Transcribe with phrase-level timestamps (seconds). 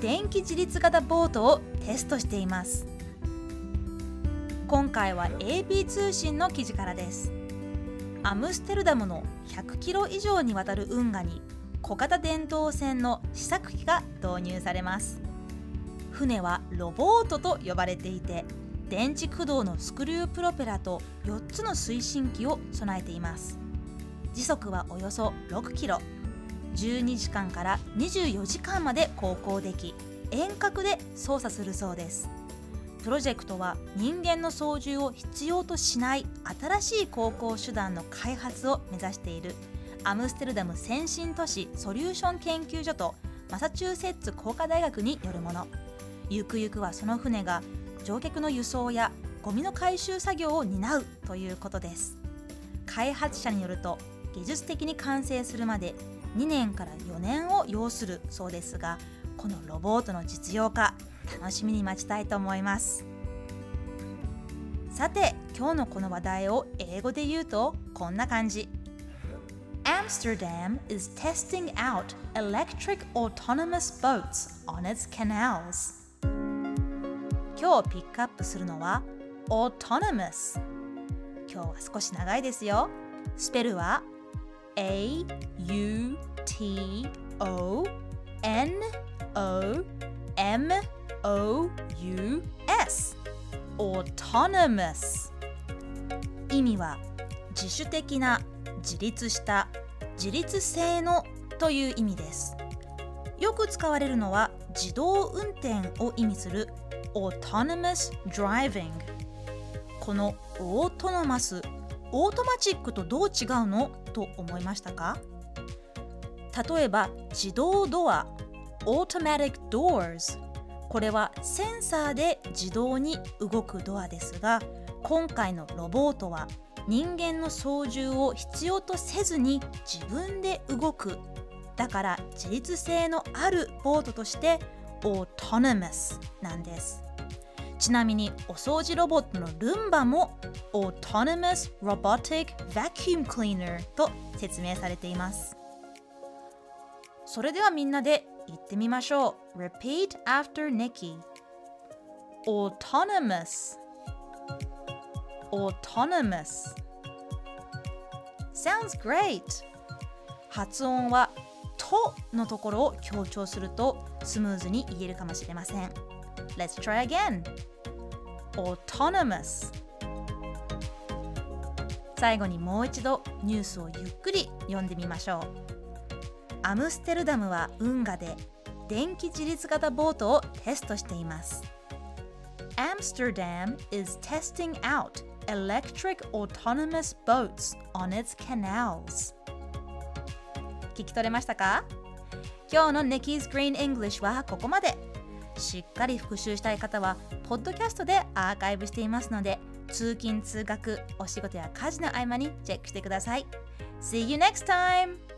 [0.00, 2.86] 電気自立型ボートをテストしています。
[4.68, 7.32] 今回は AP 通信の記事からです。
[8.22, 11.40] アムステルダムの100キロ以上にわたる運河に
[11.80, 15.18] 小型電動船の試作機が導入されます。
[16.10, 18.44] 船はロボートと呼ばれていて
[18.90, 23.58] 電池駆動のスクリュープロペラと4つの推進機を備えています。
[24.34, 26.00] 時速はおよそ6キロ。
[26.76, 29.94] 12時間から24時間まで航行でき
[30.30, 32.28] 遠隔で操作するそうです。
[33.02, 36.26] プロジェクトは人間の操縦を必要としない
[36.60, 39.54] 新しい航行手段の開発を目指している
[40.02, 43.14] アムステルダム先進都市ソリューション研究所と
[43.48, 45.66] マサチューセッツ工科大学によるもの。
[46.28, 47.62] ゆくゆくはその船が
[48.04, 52.18] 乗客の輸送やゴミの回収作業を担うということです。
[52.86, 53.98] 開発者によると
[54.34, 55.94] 技術的に完成するまで
[56.36, 58.98] 2年から4年を要するそうですが
[59.36, 60.94] このロボットの実用化
[61.40, 63.04] 楽しみに待ちたいと思います。
[64.90, 68.68] さて今日のこの話題を英語で言うとこんな感じ。
[69.84, 76.06] Amsterdam is testing out electric autonomous boats on its canals.
[77.58, 79.02] 今日ピックアップするのは
[79.48, 80.60] autonomous
[81.50, 82.88] 今日は少し長いですよ。
[83.36, 84.02] スペルは
[84.78, 85.24] A
[85.58, 87.06] U T
[87.40, 87.86] O
[88.42, 88.74] N
[89.34, 89.84] O
[90.36, 90.70] M
[91.24, 91.70] O
[92.02, 93.16] U S
[93.78, 95.32] autonomous.
[96.50, 96.98] 意味は
[97.50, 98.40] 自主的な
[98.78, 99.68] 自立した
[100.16, 101.24] 自立性の
[101.58, 102.54] という意味です。
[103.40, 106.68] よく使われるのは自動運転を意味する
[107.14, 108.90] autonomous driving
[110.00, 111.62] この autonomous
[112.12, 113.90] automatic とどう違うの？
[114.12, 115.18] と思いましたか？
[116.68, 118.26] 例えば自動ドア。
[118.84, 120.38] Automatic Doors
[120.88, 124.60] これはセンサーで自動に動くドアですが
[125.02, 126.46] 今回のロボットは
[126.86, 131.18] 人間の操縦を必要とせずに自分で動く。
[131.74, 134.60] だから自立性のあるボートとして
[135.02, 137.02] Autonomous なんです。
[137.78, 140.38] ちなみにお掃除ロボットのルンバも
[140.72, 145.56] Autonomous Robotic Vacuum Cleaner と説明されています
[147.26, 151.18] それではみんなで言ってみましょう Repeat after Nikki
[152.46, 153.78] Autonomous
[155.52, 156.74] Autonomous
[158.54, 159.42] Sounds great
[160.48, 161.30] 発音は
[161.76, 166.15] 「と」のところを強調するとスムーズに言えるかもしれません
[166.56, 167.42] Let's try again
[168.56, 169.72] Autonomous
[172.18, 175.42] 最後にもう一度ニュースをゆっくり読んでみましょう
[176.62, 178.34] アムステルダムは運河で
[178.88, 181.62] 電気自立型ボートをテストしています
[182.76, 189.34] Amsterdam is testing out electric autonomous boats on its canals
[190.94, 191.84] 聞き取れましたか
[192.72, 194.96] 今日の Nikki's Green English はここまで
[195.56, 197.16] しっかり復習したい方は
[197.48, 199.58] ポッドキャストでアーカイブしていますので
[199.88, 203.46] 通勤通学お仕事や家事の合間にチェックしてください
[204.00, 205.35] See you next time!